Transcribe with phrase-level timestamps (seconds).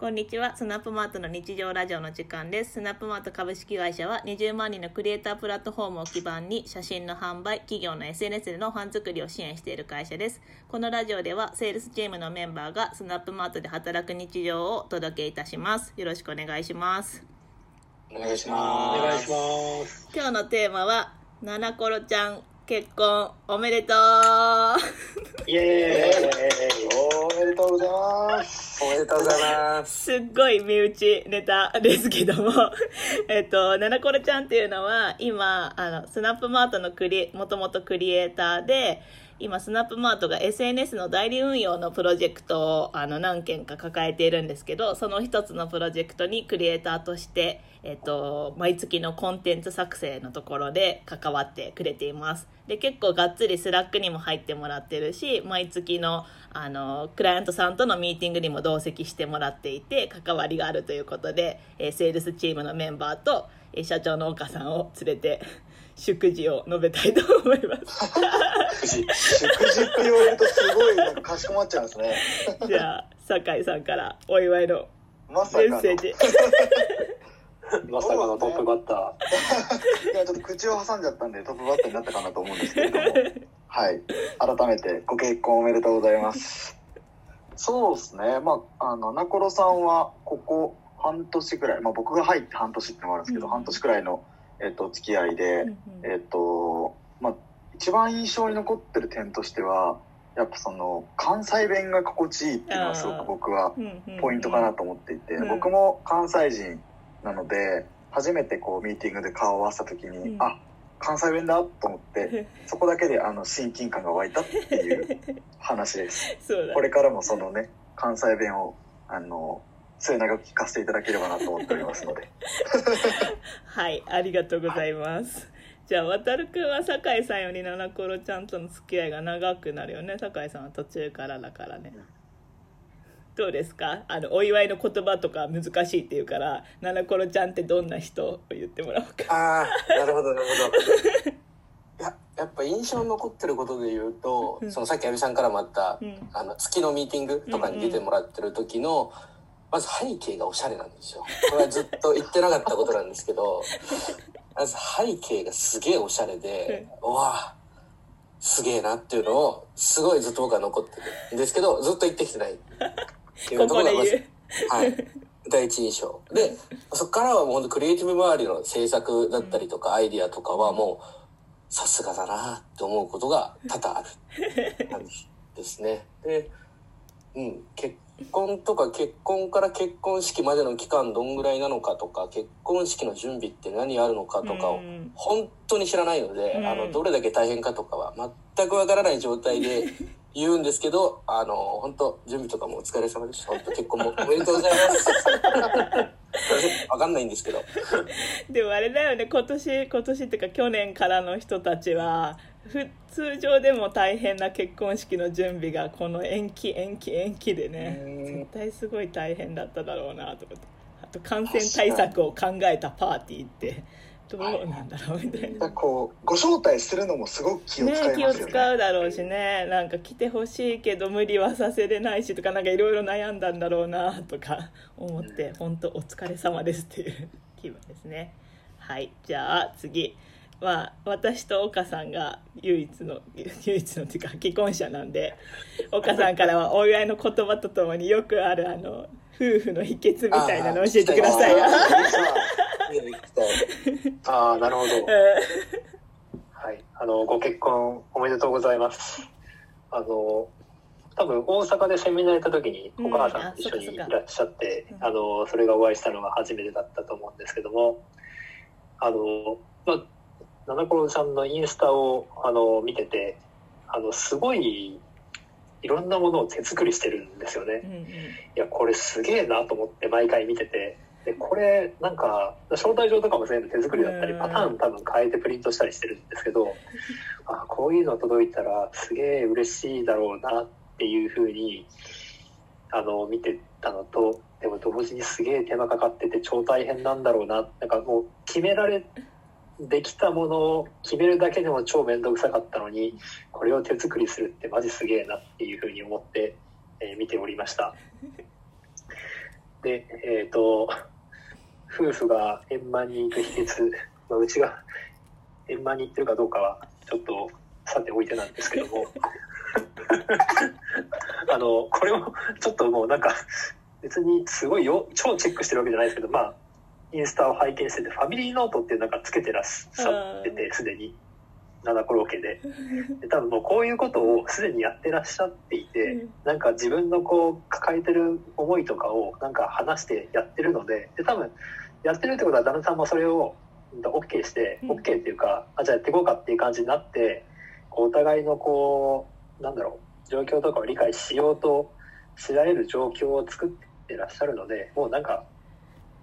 [0.00, 0.56] こんにちは。
[0.56, 2.72] スナップマートの日常ラジオの時間です。
[2.72, 10.40] スナップマート株式会社は20万人のクリエイタープラットフォームを基盤に写真の販売、企業の SNS でのファン作りを支援している会社です。
[10.68, 15.92] このラジオではセールスチームのメンバーがスナップマートで働く日常をお届けいたします。
[15.98, 17.22] よろしくお願いします。
[18.10, 19.02] お願いしおます。
[19.02, 20.08] 願いします。
[20.14, 23.96] 今日のテーマは、ななころちゃん結婚おめでとう
[25.46, 27.00] イエーイ。
[27.50, 28.84] でとうございます。
[28.84, 30.04] おめでとうございます。
[30.04, 32.52] すっごい身内ネタですけども、
[33.28, 39.02] えっと、ななころちゃんっていうのは、今、あの、スナップマートのクリエ、もともとクリエイターで、
[39.42, 52.48] 今、スナップマートが SNS の代理運用のプロジェクトを、あの、何件か抱えているんですけど、その一つのプロジェクトにクリエイターとして、えっと、毎月のコンテンツ作成のところで関わってくれています。
[52.66, 65.40] で、結構がっつり Slack にも入ってもらってるし、毎月の、あの、クライアントさんとのミーティングにも同席してもらっていて、関わりがあるということで、えセールスチームのメンバーと、え社長の岡さんを連れて、
[66.00, 68.06] 祝辞を述べたいと思います。
[68.86, 69.04] 祝
[69.70, 72.14] 辞って言われるとすごいなんかかしこまっちゃうんですね。
[72.66, 74.86] じゃあ、酒井さんからお祝いの
[75.28, 75.70] まさかの。
[75.70, 76.14] メッセージ。
[77.90, 79.14] まさかのトップバッタ
[80.12, 83.04] いやちょっと口を挟んじゃったんでトップバッターになったかなと思うんですけれども。
[83.68, 84.00] はい。
[84.38, 86.78] 改めてご結婚おめでとうございます。
[87.56, 88.40] そうですね。
[88.40, 94.24] まあ、あの、ナコロさんはここ半年くらい、まあ僕が入って半年ってのもあるんですけど、うん半年くらいの、
[94.62, 95.66] えっと、付き合いで、
[96.04, 97.34] えっと、まあ、
[97.74, 99.98] 一番印象に残ってる点としては、
[100.36, 103.74] やっぱその、関西弁が心地いいっていうのはすごく僕は
[104.20, 105.48] ポイントかなと思っていて、うん。
[105.48, 106.80] 僕も関西人
[107.22, 110.42] なので、初めてこうミーティングで顔を合わせた時に、うん。
[110.42, 110.58] あ、
[110.98, 115.20] 関西弁だと思って、そこだけであの親近感が湧いたっていう
[115.58, 116.36] 話です。
[116.74, 118.74] これからもそのね、関西弁を、
[119.08, 119.62] あの、
[120.00, 122.28] 末永く聞かせていただければなと思っておりますので。
[123.66, 125.46] はい、ありがとうございます。
[125.86, 130.16] じゃあ、渡るくんは酒井さんより七コロちゃんとの付き合いが長くなるよね。
[130.18, 131.92] 酒井さんは途中からだからね。
[133.36, 134.04] どうですか？
[134.08, 139.34] あの、お祝いの言葉とか難しいっていうから、七コロちゃんってどんな人を言ってもらおうか。
[139.34, 141.30] ああ、なるほど、なるほど。
[141.30, 141.32] い
[142.02, 146.28] や、やっぱ印象に残ってることで言うと、うんそのさっき阿部さんからもあった、うん。
[146.32, 149.12] あの、月のミーティングとかに出てもらってる時の、
[149.70, 151.24] まず背景がおしゃれなんですよ。
[151.50, 153.62] これはずっと言ってなかったことなんですけど、
[154.54, 157.54] まず背景がすげえおしゃれで、うわ
[158.40, 160.96] すげえなっていうのを、すごいずっと僕は残って
[161.30, 162.56] るんですけど、ずっと言ってきてないっ
[163.48, 164.24] ていうことこころがまず。
[164.70, 165.06] はい。
[165.48, 166.20] 第一印象。
[166.32, 166.56] で、
[166.92, 176.04] そこからはもう本当クリエイティブ周りの制作だったりとかアイディアとかはもう、さすがだなって思うことが多々ある感じですね。
[176.24, 176.50] で、
[177.34, 177.94] うん、結
[178.26, 188.14] 婚とか結婚から結婚式までの期間どんぐらいなのかとか、結婚式の準備って何あるのかとかをうん本当に知らないので、うんあの、どれだけ大変かとかは
[188.56, 189.84] 全くわからない状態で
[190.34, 193.48] 言うんですけど、あの、本当準備とかもお疲れ様でした。
[193.48, 195.10] 本当結婚もおめでとうございます。
[196.88, 197.62] わかんないんですけど。
[198.48, 210.80] でもあれだよね今年今年っていうか去年からの人たちはふ通常でも大変な結婚式の準備がこの延期延期延期でねうん絶対すごい大変だっただろうなと思って。
[211.02, 213.82] あと感染対策を考えたパーティーって
[214.28, 215.70] どうなんだろうみたいな。
[215.70, 218.16] こう、ご招待するのもすごく気を使いますよね。
[218.16, 219.66] ね、気を使うだろうしね。
[219.68, 227.28] なんか来てほしいけど無理はさせれないしとかなんかいろいろ悩んだんだろうなとか思って本当お疲れ様ですっていう
[227.60, 228.32] 気分ですね。
[228.78, 229.12] はい。
[229.24, 230.16] じゃあ次
[230.60, 233.20] まあ私と岡さんが唯一の
[233.64, 235.34] 唯一のっていうか既婚者なんで
[235.92, 241.58] 岡さんからはお祝いの言葉とともによくあるあの夫婦の秘訣みたいなの教えてくださいよ。
[244.26, 244.32] あ。
[244.32, 244.96] ああ、なるほど。
[244.96, 245.04] うん
[246.62, 246.84] はい。
[246.94, 249.26] あの、ご結婚おめでとうございます。
[249.90, 250.46] あの、
[251.16, 258.04] 多分大阪でセミナーやった時にうんお母さんと一緒にいらっしゃって、ああの、それがお会いしたのが初めてだったと思うんですけども、
[258.98, 260.04] あの、まあ、
[260.70, 263.40] 七コロさんのインスタを、あの、見てて、
[263.88, 265.02] あの、すごい、
[265.82, 267.80] いろんなものを手作りしてるんですよね。
[267.82, 268.02] うんうん。
[268.04, 268.06] い
[268.54, 274.38] や、これすげえなと思って毎回見てて、で、これ、なんか、招待状とかも全部手作りだったり、うん。
[274.38, 276.68] パターン多分変えてプリントしたりしてるんですけど、
[277.46, 281.88] あ、こういうの届いたらすげえ嬉しいだろうなっていうふうに、
[282.92, 289.04] あの、見てたのと、でも同時にすげえ手間かかってて超大変なんだろうな、なんかもう決められ、
[289.88, 293.14] できたものを決めるだけでも超めんどくさかったのに、
[293.50, 296.54] これを手作りするってマジすげえなっていうふうに思って、
[297.00, 297.94] えー見ておりました。
[299.82, 300.88] で、えっ、と、
[301.92, 303.90] 夫婦が円満に行く秘訣、
[304.28, 304.82] まあ、うちが
[305.68, 307.50] 円満に行ってるかどうかは、ちょっと
[307.86, 309.06] さておいてなんですけども、
[311.50, 313.34] あの、これもちょっともうなんか、
[314.02, 316.54] 別にすごいよ、超チェックしてるわけじゃないですけど、まあ、
[317.12, 321.14] インスタを拝見してて、ファミリーノートっていうなんかつけてらっしゃってて、すでに。
[321.82, 322.60] 七コロ家で。
[323.20, 331.50] で多分もうこういうことをすでにやってらっしゃっていて、なんか自分のこう抱えてる思いとかをなんか話してやってるので、で多分
[332.04, 333.54] やってるってことは旦那さんもそれを
[333.94, 337.44] うん OK して、うん OK っていうか、あ、じゃあやっていこうかっていう感じになって、
[337.88, 339.28] こうお互いのこ
[339.58, 341.92] う、なんだろう、状況とかを理解しようと
[342.36, 343.68] しられる状況を作っ
[344.06, 345.44] てらっしゃるので、もうなんか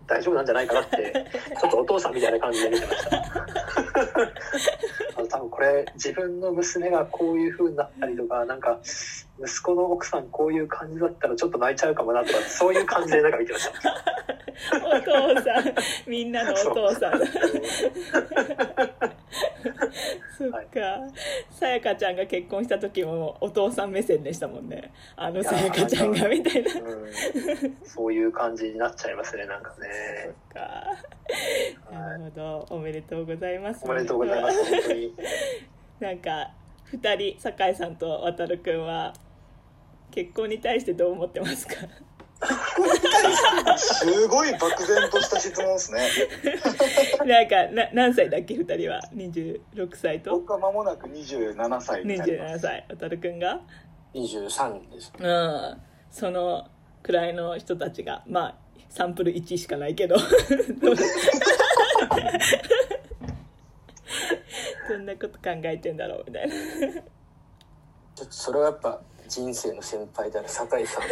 [0.07, 1.25] 大丈夫なんじゃないかなって、
[1.59, 3.17] ちょっとお父さんみたいな感じで見てました。
[5.17, 8.79] あの多分これ自分の娘がこういう風になったりとかなんか
[9.39, 13.71] 息子の奥さんこういう感じだったらちょっと泣いちゃうかもなとかそういう感じでなんか見てました。
[14.83, 15.73] お父さん
[16.07, 17.19] みんなのお父さん。
[20.37, 21.07] そっか。
[21.51, 24.91] さやかちゃんが結婚した時もお父さん目線でしたもんね。
[25.15, 26.71] あのさやかちゃんがみたいな。
[26.71, 30.33] そっうん、そういう感じになっちゃいますねなんかね。
[30.53, 30.61] か。
[31.91, 32.65] なるほど。
[32.71, 33.81] おめでとうございます。
[33.83, 35.13] おめでとうございます本当に。
[35.99, 36.51] なんか
[36.91, 39.13] 2人酒井さんと渡くんは
[40.11, 41.73] 結婚に対してどう思ってますか？
[43.77, 46.07] すごい漠然とした質問ですね。
[47.25, 49.01] なんかな何歳だっけ？2人は。
[49.15, 50.31] 26歳と？
[50.31, 52.55] 僕は間もなく27歳になります。
[52.57, 52.85] 27歳。
[52.89, 53.61] 渡くんが
[54.13, 55.11] ？23です。
[55.17, 55.81] うん。
[56.11, 56.67] その
[57.01, 58.23] くらいの人たちが。
[58.27, 58.55] まあ
[58.89, 60.15] サンプル1しかないけど。
[64.89, 66.23] どんなこと考えてんだろう？
[66.27, 66.53] みたいな。
[68.29, 71.03] それはやっぱ人生の先輩である酒井さん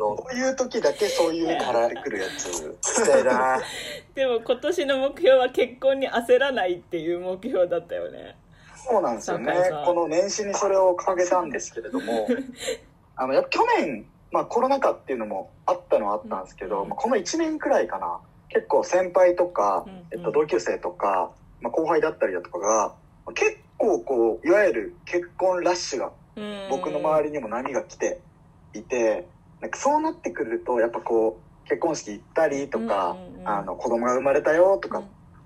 [0.00, 0.16] の。
[0.16, 2.76] こういう時だけそういうからってくるやつ。
[4.14, 8.36] でも今年の目標は結婚に焦らないっていう目標だったよね。
[8.74, 9.52] そうなんですよね。
[9.84, 12.26] この年始にそれを掲げたんですけれども、
[13.14, 16.88] あの、やっぱ去年、まあコロナ禍っていうのもあったのはあったんですけど、うん。
[16.88, 20.06] まあ、この1年くらいかな、結構先輩とか、うん。
[20.12, 21.30] えっと、同級生とか、
[21.60, 22.94] まあ、後輩だったりだとかが、
[23.34, 26.12] 結構こう、いわゆる結婚ラッシュが
[26.68, 28.24] 僕の周りにも波が来て
[28.74, 33.48] いて、なんかそうなってくると、やっぱこう、結婚式行ったりとか、うんうんうん。
[33.48, 35.04] あの、子供が生まれたよとかうん、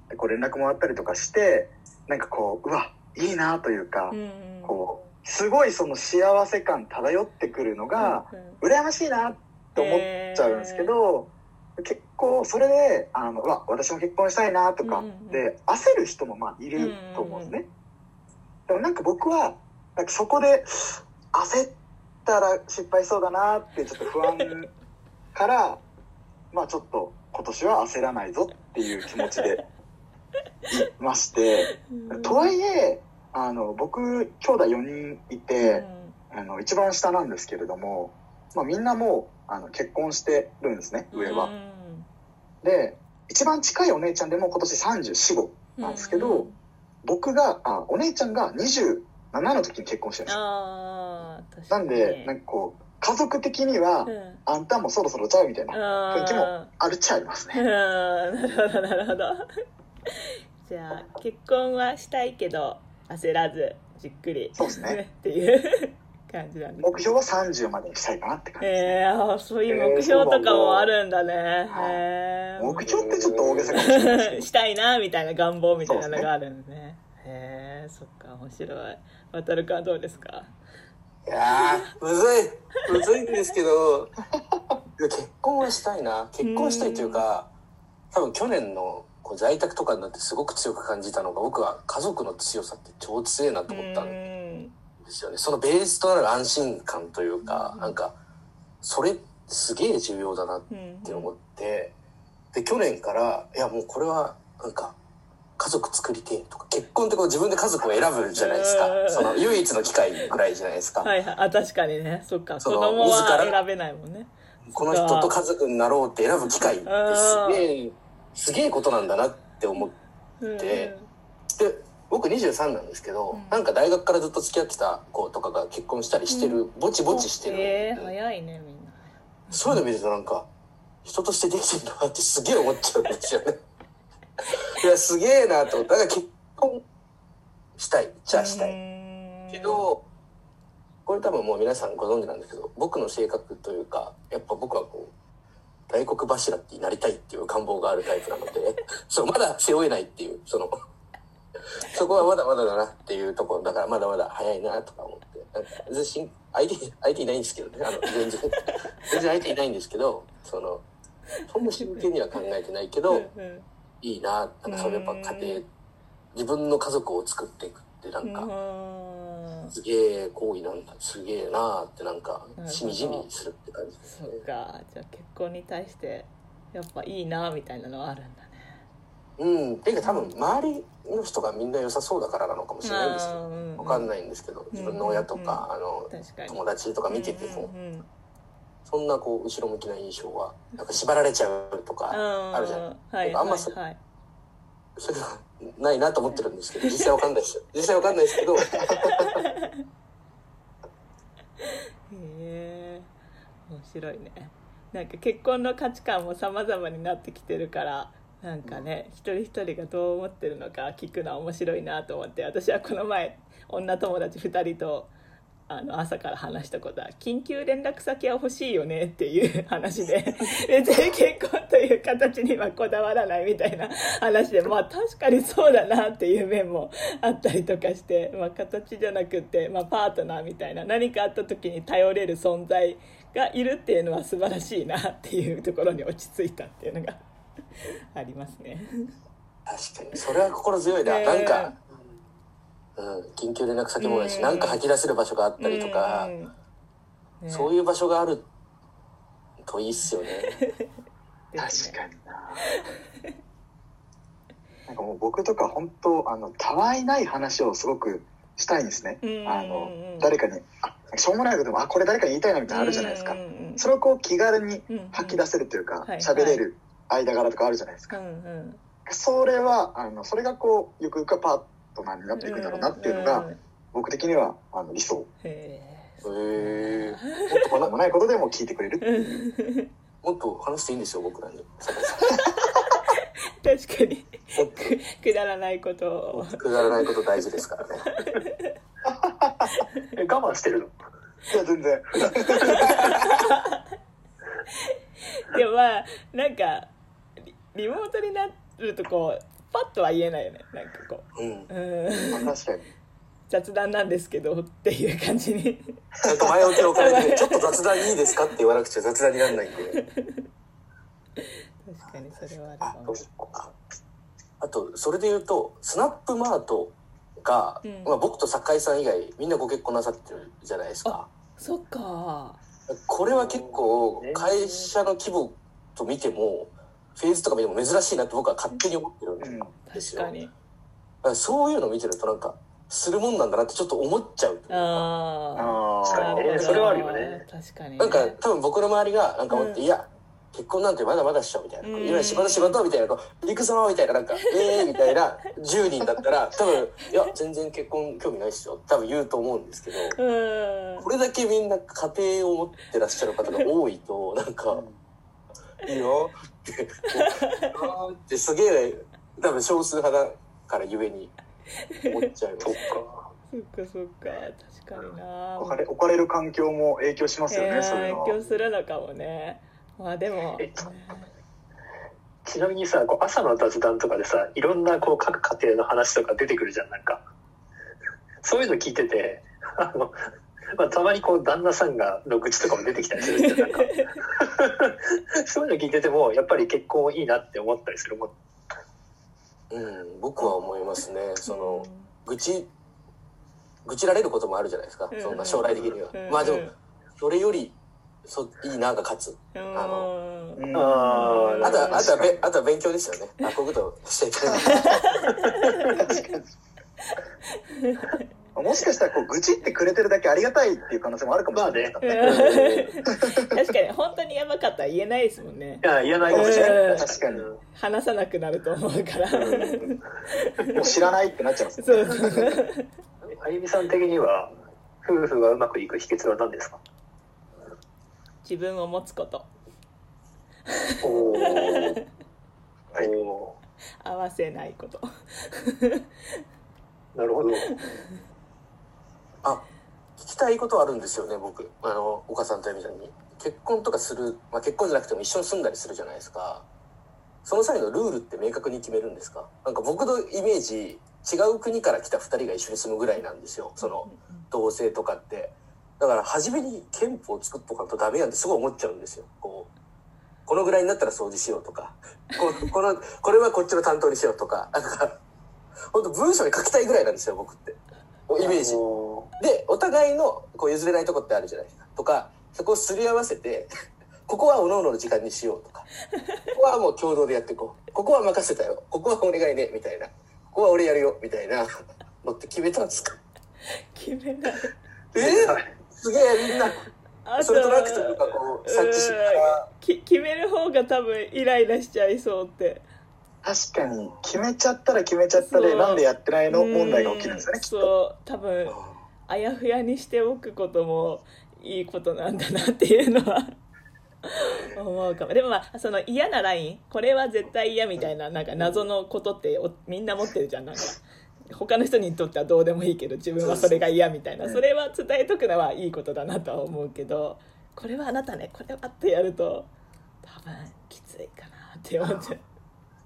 [0.08, 1.70] でこう連絡もらったりとかして、
[2.06, 4.22] なんかこう、うわ、いいなというか、うんう
[4.60, 4.62] ん。
[4.62, 8.26] こう、すごいその幸せ感漂ってくるのが、
[8.62, 9.38] 羨ましいなっ
[9.74, 10.00] て思っ
[10.36, 11.32] ちゃうんですけど、
[11.82, 17.66] 結構それで、あの、うわ、私も結婚したいなとかうんうんで、焦る人もまあいると思うんですね。
[18.68, 19.56] でもなんか僕は、
[19.96, 20.64] なんかそこで
[21.32, 21.72] 焦っ
[22.24, 24.38] たら失敗しそうだなってちょっと不安
[25.32, 25.78] から、
[26.52, 29.66] まあちょっと今年は焦らないぞっていう気持ちで
[31.00, 32.22] いまして、うん。
[32.22, 33.02] とはいえ、
[33.32, 35.84] あの、僕、兄弟4人いて、
[36.32, 36.38] うん。
[36.38, 38.12] あの、一番下なんですけれども、
[38.54, 41.50] まあみんなもう、あの、結婚してるんですね、上は。
[42.62, 42.98] で、
[43.28, 45.48] 一番近いお姉ちゃんでも今年34、5
[45.78, 46.48] なんですけど、
[47.04, 48.52] 僕が、あ、お姉ちゃんが
[49.40, 50.40] 27の時に結婚してるんですよ。
[50.42, 54.38] あなんで、なんかこう、家族的にはう、ん。
[54.46, 55.74] あんたもそろそろちゃうみたいな
[56.12, 57.64] あ雰囲気もーあるっちゃありますうん。
[57.64, 57.70] ね。
[57.70, 59.24] なるほどなるほど。
[60.68, 65.12] じゃあ結婚はしたいけど焦らずじっくりそうですね。
[65.18, 65.62] っていう
[66.30, 68.88] 感じなんです目標は30までにしたいかなって感じですね。
[68.88, 72.64] えー、そういう目標とかもあるんだね、はいへー。
[72.64, 74.42] 目標ってちょっと大げさかもしれないですけど。
[74.46, 76.96] したいなみたいな願望みたいなのがあるんですね。
[77.26, 78.96] へえそっか面白い
[79.34, 80.44] 渡るくんはどうですか？
[81.26, 82.26] いやー、むずい。
[82.92, 84.08] むずいんですけど、
[84.98, 86.28] 結婚はしたいな。
[86.32, 87.48] 結婚したいというか、
[88.12, 94.68] 多分去年のこう在宅とかになってすごく強く感じたのが、僕は家族の強さって超強いなと思ったんうん
[95.04, 95.38] ですよね。
[95.38, 98.14] そのベースとなる安心感というか、うんなんか、
[98.82, 99.16] それ
[99.48, 101.92] すげえ重要だなっうんて思って、
[102.54, 104.94] で、去年から、いやもうこれは、なんか、
[105.56, 108.88] 家族作りてえとか、結婚ってこう自分で家族を選ぶじゃないですか。
[108.88, 109.04] う。
[109.06, 109.10] ん。
[109.10, 111.02] その唯一の機会ぐらいじゃないですか。
[111.02, 111.34] はいはい。
[111.38, 112.24] あ確かにね。
[112.26, 112.54] そっか。
[112.54, 113.36] 子その供自ら？
[113.36, 114.26] は選べないもんね。
[114.72, 116.88] この人と家族になろうって選ぶ機会ってす
[117.48, 117.90] げえ、
[118.34, 119.96] すげえことなんだなって思って、
[120.40, 120.98] うんで、
[122.10, 123.50] 僕23なんですけど、うん。
[123.50, 128.92] なんか大学からずっと付き合ってた子とかが結婚したりしてる、ぼちぼちしてる、えー、早いねみんな。
[129.50, 130.46] そういうの見るとなんか、
[131.04, 133.58] 人としてできてるなってすげえ思っちゃうんですよね。
[134.84, 135.94] いや、すげえなと思って。
[135.94, 136.82] だから結婚
[137.78, 138.10] したい。
[138.22, 138.70] じゃあしたい。
[139.48, 140.04] いけど、
[141.06, 148.52] これ多分もう皆さんご存知なんですけど、僕の性格というか、やっぱ僕はこう、大黒柱になりたいっていう願望があるタイプなので、
[149.08, 150.68] そう、まだ背負えないっていう、その、
[151.96, 158.50] そこはまだまだだなっていうところ、だからまだまだ早いなとか思って、なんか別に相手、相手いないんですけどね、あの、全然、全
[159.20, 160.80] 然相手いないんですけど、その、
[161.50, 163.62] そんな真剣には考えてないけど、うん
[164.04, 165.60] いいな、なんかそういうやっぱ家庭、
[166.34, 169.70] 自分の家族を作っていくってなんか、うん。
[169.70, 174.36] すげえ行為なんだ、すげえなってなんかしみじみするって感じですそね。
[174.36, 174.80] っか。
[174.92, 176.26] じゃあ結婚に対して
[176.74, 178.48] やっぱいいなみたいなのはあるんだね。
[179.38, 180.84] うん、ていうか多分周り
[181.16, 183.48] の人がみんな良さそうだからなのかもしれないんですよ。
[183.48, 183.76] うん。
[183.78, 186.48] わかんないんですけど、自分の親とか、あの、確かに。
[186.50, 188.04] 友達とか見てても、うんうん
[188.84, 192.54] そんなこう、後ろ向きな印象は、なんか縛られちゃうとか、うん。
[192.56, 192.96] あるじゃん。
[193.10, 193.96] はいあんまそはいはい。
[194.96, 195.38] それは
[195.78, 197.62] ないなと思ってるんですけど、 実際わかんないですよ。
[197.74, 198.60] 実際わかんないですけど、へ
[202.12, 203.02] え
[203.70, 204.50] 面白いね。
[204.94, 208.10] なんか結婚の価値観も様々になってきてるから
[208.42, 213.36] なんかね一人一人がどう思ってるのか聞くのは面白いなと思って私はこの前
[213.68, 215.08] 女友達2人と
[215.66, 220.36] あの朝から話したことは緊急連絡先は欲しいよねっていう話で
[220.68, 223.88] 別に結婚という形にはこだわらないみたいな
[224.20, 226.90] 話でまあ確かにそうだなっていう面も
[227.22, 232.98] あったりとかして、まあ、形じゃなくて、まあ、パートナーみたいな何かあった時に頼れる存在
[233.34, 237.16] がいるっていうのは素晴らしいなっていうところに落ち着いたっていうのが
[238.14, 238.84] ありますね。
[239.64, 241.18] 確かに、それは心強いな。
[241.18, 241.72] ねなんか、
[242.96, 246.28] うん、緊急連絡先もないし、うんなんか吐き出せる場所があったりとか、
[247.48, 248.44] そういう場所がある
[249.66, 250.28] といいっすよね。
[251.56, 252.50] 確かにな。
[254.86, 258.22] なんかもう僕とか本当あのたわいない話をすごく
[258.56, 259.18] したいんですね。
[259.22, 259.48] うん。
[259.48, 259.88] あの
[260.20, 263.34] 誰かにあしょうもないことでもあこれ誰かに言いたいなみたいなのあるじゃないですか。
[263.76, 266.76] それをこう気軽にうん吐き出せるというかはい喋れる
[267.08, 268.20] 間柄とかあるじゃないですか。
[269.10, 271.62] それはあのそれがこうゆくゆくはパー
[271.94, 273.56] トナーになっていくんだろうなっていうのがん
[273.92, 275.24] 僕的にはあの理想。
[275.44, 277.14] へへえ
[277.70, 279.90] とんでもないことでも聞いてくれるってえいう。
[280.22, 281.62] もっと話していいんですよ、僕らに。
[283.62, 284.26] 確かに
[284.58, 287.94] もっくくだらないことくだらないこと大事ですからね。
[290.16, 290.86] え我慢してるの？
[290.86, 292.02] いや全然。
[295.56, 296.88] でもまあなんか
[297.44, 298.48] リリモートにな
[298.78, 300.60] るとこうパッとは言えないよね。
[300.72, 301.44] なんかこう。
[301.44, 301.50] ん。
[301.50, 302.44] ううん。
[302.44, 302.82] まあ確かに。
[303.48, 305.62] 雑談なんですけどっていう感じに。
[306.22, 310.06] ちゃんと前置きを置かれて、ちょっと雑談いいですかって言わなくちゃ雑談にならないんで。
[311.98, 313.14] 確かにそれはあるあかも。
[313.52, 313.70] あ
[314.60, 316.92] あと、それで言うと、スナップマート
[317.42, 318.04] が、うん。
[318.04, 321.26] まあ、僕と酒井さん以外、みんなご結婚なさってるじゃないですか。
[321.58, 322.54] そっか。
[323.08, 325.52] これは結構、会社の規模
[325.94, 326.68] と見ても、
[327.16, 329.60] フェーズとか見ても珍しいなって僕は勝手に思ってるんうん。
[329.92, 330.22] ですよ。
[330.22, 332.54] 確かにだからそういうの見てるとなんか、
[332.88, 334.60] するもんなんだなってちょっと思っちゃう。
[334.70, 336.04] あああ。
[336.06, 340.06] 確かにねそれはあるよね確かにねなんか多分僕の周りがなんか思って、うんいや、
[340.52, 341.88] 結婚なんてまだまだっしょみたいな。
[341.88, 348.78] うん今仕事仕事みたいな、こう、行くぞみたいな、なんか、えーみたいな10人だったら、多分、いや、全然結婚興味ないっすよ。
[348.86, 354.76] 多分言うと思うんですけど、うんこれだけみんな家庭を持ってらっしゃる方が多いと、なんか、
[355.88, 356.30] いいよ。
[356.62, 356.88] って、
[357.74, 358.94] あーってすげえ、
[359.40, 360.32] 多分少数派だ
[360.66, 361.30] からゆえに。
[362.04, 362.64] 思っちゃいます。
[362.64, 362.74] そっ。
[362.74, 363.24] か。
[363.50, 364.30] そっかそっか。
[364.86, 365.58] 確かにな。
[365.60, 368.26] 置かれ置かれる環境も影響しますよね、そういうのは。
[368.26, 369.60] 影響するのかもね。
[369.98, 370.56] まあでも。
[370.60, 370.72] え
[372.44, 377.22] ちなみにさこう朝の雑談とかでさいろんなこう各家庭の話とか出てくるじゃんなんか。
[378.42, 379.42] そういうの聞いてて
[379.78, 380.12] あの、
[380.76, 383.78] まあ、たまにこう旦那さんがの愚痴とかも出てきたりするじゃんなんか
[385.46, 388.30] そういうの聞いててもやっぱり結婚いいなって思ったりするもん
[389.70, 391.20] うん、僕は思いますね。
[391.34, 391.86] その、
[392.26, 392.66] 愚痴、
[393.86, 395.08] 愚痴られることもあるじゃないですか。
[395.12, 396.30] うんそんな将来的にはうん。
[396.30, 396.58] まあでも、
[397.18, 397.72] それより、
[398.24, 399.36] そいいなが勝つ。
[399.54, 403.32] うんあのうんあーあとは、あとはべ、あとは勉強ですよね。
[403.44, 406.44] あ、こういうことしていただい。
[408.54, 412.02] もしかしたらこう愚痴ってくれてるだけありがたいっていう可能性もあるかもしれない。
[412.02, 412.88] ね。
[413.04, 415.80] 確かに本当にやばかったら言えないですもんね。
[415.82, 416.92] いや言えないかもしれない。
[416.92, 416.98] うん。
[416.98, 417.40] 確かに。
[417.40, 419.28] うん話さなくなると思うから。
[420.74, 422.14] もう知らないってなっちゃいますよね。
[422.14, 422.18] そう。
[422.30, 422.44] そう
[423.44, 424.52] あゆみさん的には
[425.04, 426.78] 夫婦がうまくいく秘訣は何ですか？
[428.48, 429.44] 自分を持つこと。
[431.02, 431.34] おお
[434.04, 434.98] 合わせないこと。
[435.00, 436.02] ー
[437.16, 437.50] なるほど。
[439.42, 439.62] あ、
[440.16, 441.70] 聞きたいことあるんですよね僕。
[441.82, 443.10] あの岡さんとエミちゃんに。
[443.38, 446.62] 結婚とかする、まあ、結婚じゃなくても一緒に住んだりするじゃないですか。
[447.44, 449.46] その際のルールって明確に決めるんですか？
[449.64, 450.98] なんか僕のイメージ
[451.32, 453.72] 違う国から来た2人が一緒に住むぐらいなんですよ。
[453.76, 454.08] その
[454.50, 455.52] 同棲とかって。
[455.98, 459.24] だから初めに憲法を作っとかんとダメやんってすごい思っちゃうんですよ。
[459.40, 461.94] こうこのぐらいになったら掃除しようとか。
[462.38, 464.68] ここのこれはこっちの担当にしようとか。
[464.72, 465.18] なんか
[465.92, 467.74] 本当文章に書きたいぐらいなんですよ僕って。
[468.40, 468.74] イメージ。
[468.74, 471.86] おでお互いのこう譲れないとこってあるじゃないですか。
[471.96, 473.68] とかそこをすり合わせて
[474.26, 475.84] ここは各々の時間にしようとか。
[476.56, 477.92] ここはもう共同でやっていこう。
[477.92, 478.82] ここは任せたよ。
[478.90, 480.06] ここはお願いねみたいな。
[480.06, 480.12] こ
[480.52, 481.66] こは俺やるよみたいな。
[482.24, 483.14] のって決めたんですか？
[483.94, 484.52] 決めない。
[485.14, 485.20] え？
[485.20, 485.58] ーー、
[485.90, 486.66] すげえみんな。
[487.26, 492.82] あそれとなくというかこう察知しながらき決める方が多分イライラしちゃいそうって
[493.44, 494.10] 確かに。
[494.22, 496.64] 決めちゃったら決めちゃったでなんでやってないの？
[496.64, 498.16] 問題が起きるんですよねうきっと。
[498.24, 498.70] 多分
[499.28, 501.22] あやふやにしておくことも
[501.62, 503.46] いいことなんだなっていうのは
[504.78, 505.34] 思うかも。
[505.34, 510.64] でもまあその嫌なラインこれは絶対嫌みたいななんか謎のことっておみんな持ってるじゃん。
[510.64, 510.82] なんか
[511.52, 514.46] 他の人にとってはどうでもいいけど自分はそれが嫌みたいな。
[514.46, 517.38] うんそれは伝えとくのはいいことだなとは思うけど
[517.76, 519.66] これはあなたねこれはってやると
[520.22, 520.54] 多分
[520.88, 522.53] きついかなって思っちゃう。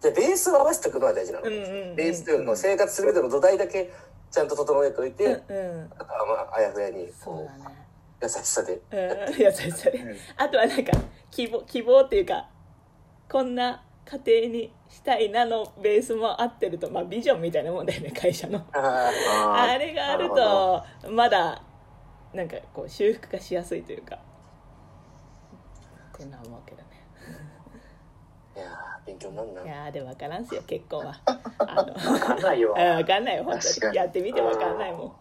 [0.00, 3.92] じゃあベースを合わせておくのは大事なの、うんうんうんベースというのは生活する上での土台だけ
[4.30, 5.90] ちゃんと整えておいて、うんうん。
[5.98, 7.76] あとはまああやふやにそうこだね。
[8.20, 9.98] う優しさでうん優しさで。
[9.98, 10.92] うん あとはなんか
[11.30, 12.48] 希望希望っていうか
[13.28, 18.58] こんな家庭にしたいなのベースも合ってるとまあビジョンみたいなもんだよね会社の。
[18.72, 21.62] ああーあれがあるとまだ
[22.32, 24.16] なんかこう修復がしやすいというか。
[26.14, 26.84] っていうのは思うけどね。
[28.54, 29.66] ーいやー勉強になるない？
[29.66, 31.20] やーでも分からんすよ結婚は。
[31.58, 32.74] あのわかんないよ。
[32.74, 33.96] 分かんないよ本当に。
[33.96, 35.02] やってみて分かんないもん。
[35.02, 35.12] うん。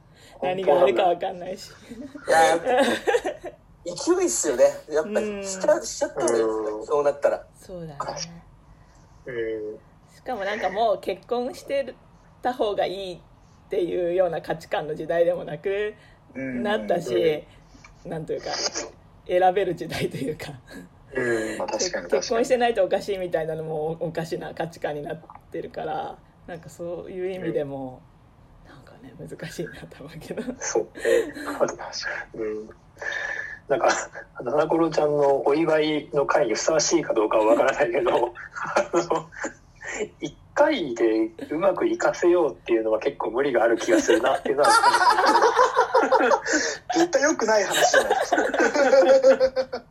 [0.41, 1.69] 何があるか分かんないし。
[1.69, 3.53] いやー
[3.85, 4.65] 勢いっすよね。
[4.89, 5.39] やっぱうん。
[5.41, 6.85] りしちゃしちゃった方がいいですねうん。
[6.85, 7.45] そうなったら。
[7.55, 7.99] そうだね。
[9.25, 9.79] うん。
[10.13, 11.93] しかもなんかもう結婚して
[12.41, 13.19] た方がいいっ
[13.69, 15.93] ていうような価値観の時代でもなく
[16.35, 16.61] うん。
[16.63, 17.45] なったし、
[18.05, 18.47] なんというか
[19.27, 20.51] 選べる時代というか。
[20.73, 20.89] うん
[21.57, 22.45] まあ確かに結婚確かに。
[22.45, 26.17] してないとおかしいみたいなのもおかしな価値観になってるから
[26.47, 28.01] なんかそういう意味でも
[28.67, 30.43] なんかね難しいなと思うけど。
[30.59, 30.83] そう。
[30.83, 30.89] ね。
[32.33, 32.69] うん。
[33.67, 33.89] なんか、
[34.41, 38.21] 七コロちゃんのお祝いの会にふさわしいかどうかはわからないけど、あ
[38.93, 39.29] の、
[40.21, 44.69] 一回でうまくいかせようっていうのは結構無理がある気がするなっていうのは、
[46.95, 48.35] 絶対良くない話じゃないです
[49.51, 49.83] か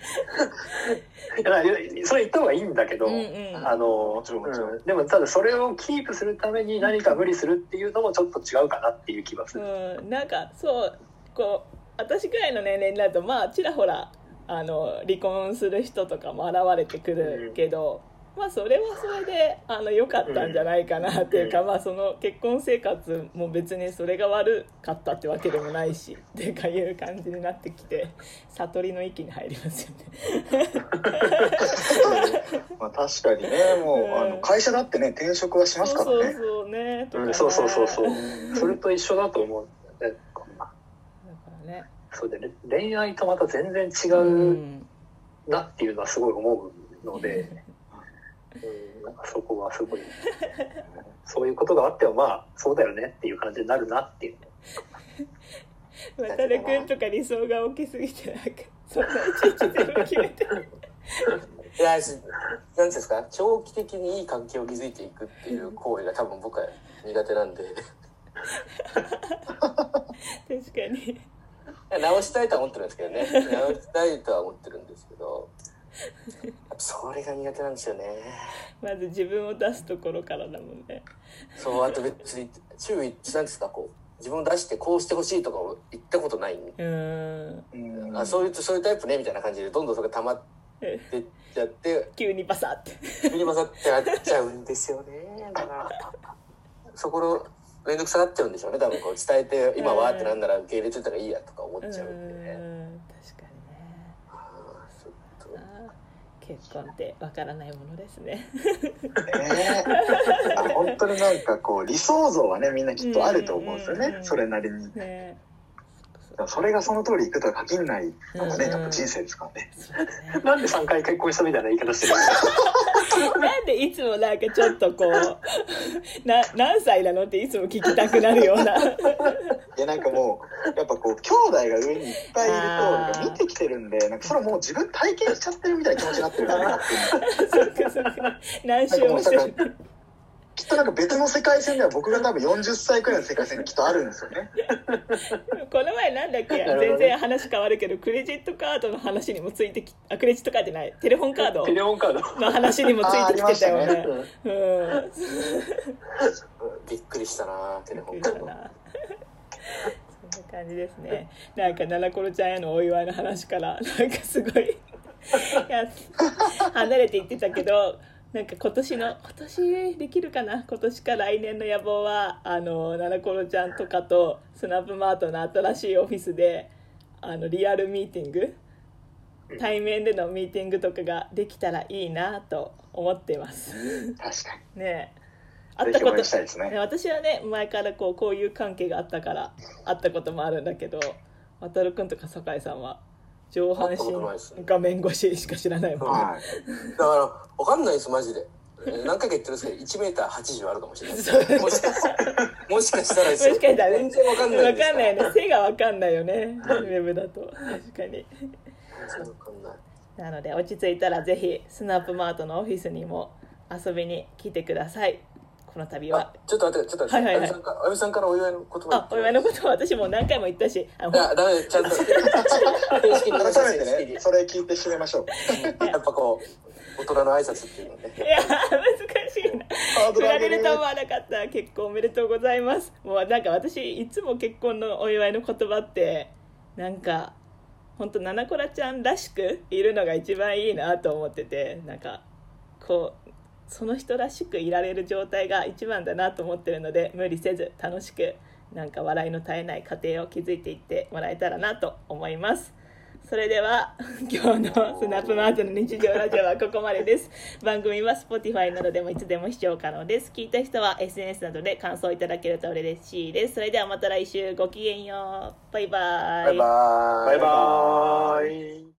[1.38, 3.68] いやそれ言った方がいいんだけど、うんうん。
[3.68, 4.70] あのもちろんもちろん。
[4.70, 4.82] うん。
[4.84, 9.64] でもただそれをキープするために何か無理するっていうのもちょっと違うかなっていう気がする。
[9.64, 10.98] うん、なんかそう
[11.34, 14.10] こう私くらいの年齢になるとまあちらほら
[14.46, 18.00] あの離婚する人とかも現れてくるけど、
[18.36, 21.66] まあそれはそれであの良かったんじゃないかなっていうか、うん。
[21.66, 28.08] まあその結婚生活も別にそれが悪かったってわけでもないしっていうかいう感じになってきて
[28.50, 30.50] 悟りの域に入りますよね。
[32.78, 33.50] まあ確かにね
[33.84, 36.16] もう、うんあの会社だってね転職はしますからね。
[36.16, 37.26] そうそうそうねとかね。
[37.26, 38.06] うん、そうそうそうそう。
[38.06, 40.16] うんそれと一緒だと思うんだか
[41.66, 42.50] らね、そうでね。
[42.68, 44.86] 恋愛とまた全然違ううん。
[45.46, 46.70] なっていうのはすごい思
[47.04, 47.64] うので、
[48.56, 50.00] うん、なんかそこはすごい
[51.24, 54.36] そういうことがあってもまあそうだよねっていう感じになるなっていう。
[56.16, 58.50] 渡るくんとか理想が大きすぎてなんか
[58.88, 60.46] そんないちいち全部決めて。
[61.78, 62.30] いやしなんてい
[62.78, 66.66] うんですか長期的にいい関係を築いていくっていう行為が多分僕は
[67.04, 67.62] 苦手なんで。
[68.34, 68.56] 確
[70.72, 71.20] かに。
[71.90, 73.24] 直したいとは思ってるんですけどね。
[73.52, 75.48] 直したいとは思ってるんですけど
[76.78, 78.04] それが苦手なんですよね。
[78.82, 81.02] まず自分を出すところからだもんね。
[81.56, 86.54] そうあと別に注意なんですかこう自分を出してこうしてほしいとかを言ったことない。
[86.54, 87.64] うーん。
[87.72, 90.42] うんあそういうそういうタイプねみたいな感じでどんどんそれが溜まっ
[90.80, 92.10] てっちゃって。
[92.16, 92.92] 急にバサって。
[93.28, 95.52] 振り回ってなっちゃうんですよね。
[95.54, 95.88] だから
[96.94, 97.46] そこの
[97.86, 102.34] 面倒くさがっちゃうんでしょうね多分こう伝えて今はってなんなら受け入れといたらいいやとか思っうちゃうんで。
[102.34, 105.39] ね確かにねあーちょっとあー
[106.40, 108.48] 結婚ってわからないものですね。
[109.04, 109.84] ね
[110.74, 114.24] 本当になんかこう理想像はねみんなきっとあると思うんですようんうんうん。
[114.24, 114.92] それなりに。
[114.94, 115.49] ねも
[116.48, 119.70] それがその通りいくとは限らないのがね、うんやっぱ人生ですからね。
[120.34, 120.40] ね。
[120.42, 125.08] なんで3回結婚したみたいな言い方してるんですかなんでいつもなんかちょっとこう
[126.28, 128.76] な何歳なのっていつも聞きたくなるような。
[129.76, 130.40] いやなんかも
[130.74, 136.82] うやっぱこう兄弟が上にいっぱいいるとあーなんか見てきてるんで なんかそれはもう自分体験しちゃってるみたいな気持ちになってるからね。
[138.64, 139.76] 何周もしてる
[140.60, 144.50] きっとなんか別の世界線では僕が多分40歳くらいの世界線がきっとあるんですよね。
[145.72, 146.66] この前なんだっけ？
[146.78, 150.94] 全然話変わるけどクレジットカードの話にもついてきあクレジットカードじゃない。
[151.00, 152.20] テレホンカードテレホンカード。
[152.40, 154.06] の話にもついてきてたよね。
[154.44, 155.10] うんうん。
[156.90, 158.70] びっくりしたなテレホンびっくりしたな
[160.30, 161.26] そんな感じですね。
[161.56, 164.76] なんか七コロちゃんへのお祝いの話からなんかすごいい
[165.70, 165.84] や
[166.74, 167.98] 離れていってたけど
[168.32, 170.62] なんか今年の今年できるかな？
[170.68, 176.70] 今年か来年の野望はあの七コロちゃんとかとスナップマートの新しいオフィスで
[177.20, 178.54] あのリアルミーティング
[179.58, 185.20] 対面でのミーティングとかができたらいいなと思っています確か ねえ
[185.76, 185.96] 会に。
[185.96, 186.70] ったことしたいですね。
[186.78, 189.52] 私はね前からこうこういう関係があったから
[189.84, 191.00] 会ったこともあるんだけど
[191.58, 193.00] 渡るくんとか酒井さんは？
[193.50, 196.24] 上半身画面越ししか知らないもんね。
[196.24, 196.90] はい。
[196.92, 198.46] だからわかんないですマジで。
[198.86, 201.60] えー何回か言ってるんですけど1メーター80あるかもしれない。
[201.60, 203.54] もしかしたらもしかしたらですよ。
[203.54, 203.98] もしかしたらね。
[203.98, 205.32] 全然わかんないわかんないよね。
[205.34, 206.58] 背がわかんないよね。
[206.64, 207.40] ウェブだと。
[207.40, 208.24] 確かに。
[208.40, 208.50] 全
[209.08, 209.72] 然わかんない。
[210.16, 213.32] なので落ち着いたらぜひスナップマートのオフィスにも
[213.70, 215.18] 遊びに来てください
[215.72, 216.20] この度は。
[216.20, 217.50] あちょっと待ってちょっと待って、はいはいはい。
[217.50, 220.88] あゆみさんからお祝いの言葉あお祝いのことは私も何回も言ったし。
[220.98, 221.90] あのいやダメちゃんと。
[221.90, 222.04] 正
[223.16, 223.38] 式に。
[223.38, 225.26] 改めてね、それ聞いて締めましょう。
[225.86, 228.14] やっぱこう大人の挨拶っていうのね。
[228.16, 229.64] いや難しいな。
[230.12, 231.48] 振られると思わなかった。
[231.48, 232.92] 結婚おめでとうございます。
[233.04, 236.30] もうなんか私いつも結婚のお祝いの言葉って
[236.76, 237.32] なんか
[237.98, 242.22] 本当七子らちゃんらしくいるのが一番いいなと思っててなんか
[242.86, 243.30] こう
[243.70, 248.34] その人らしくいられる状態が一番だなと思ってるので無理せず楽しく
[248.74, 252.74] なんか笑いの絶えない家庭を築いていってもらえたらなと思います。
[253.28, 253.94] それでは
[254.28, 257.30] 今日のスナップマートの日常ラジオはここまでです。
[257.62, 260.32] 番組は Spotify などでもいつでも視聴可能です。
[260.34, 263.54] 聞いた人は SNS などで感想いただけると嬉しいです。
[263.54, 264.54] それではまた来週。
[264.56, 265.72] ごきげんよう。
[265.72, 266.46] バイバイ。
[266.46, 267.26] バイバーイ。
[267.26, 268.80] バイバーイ。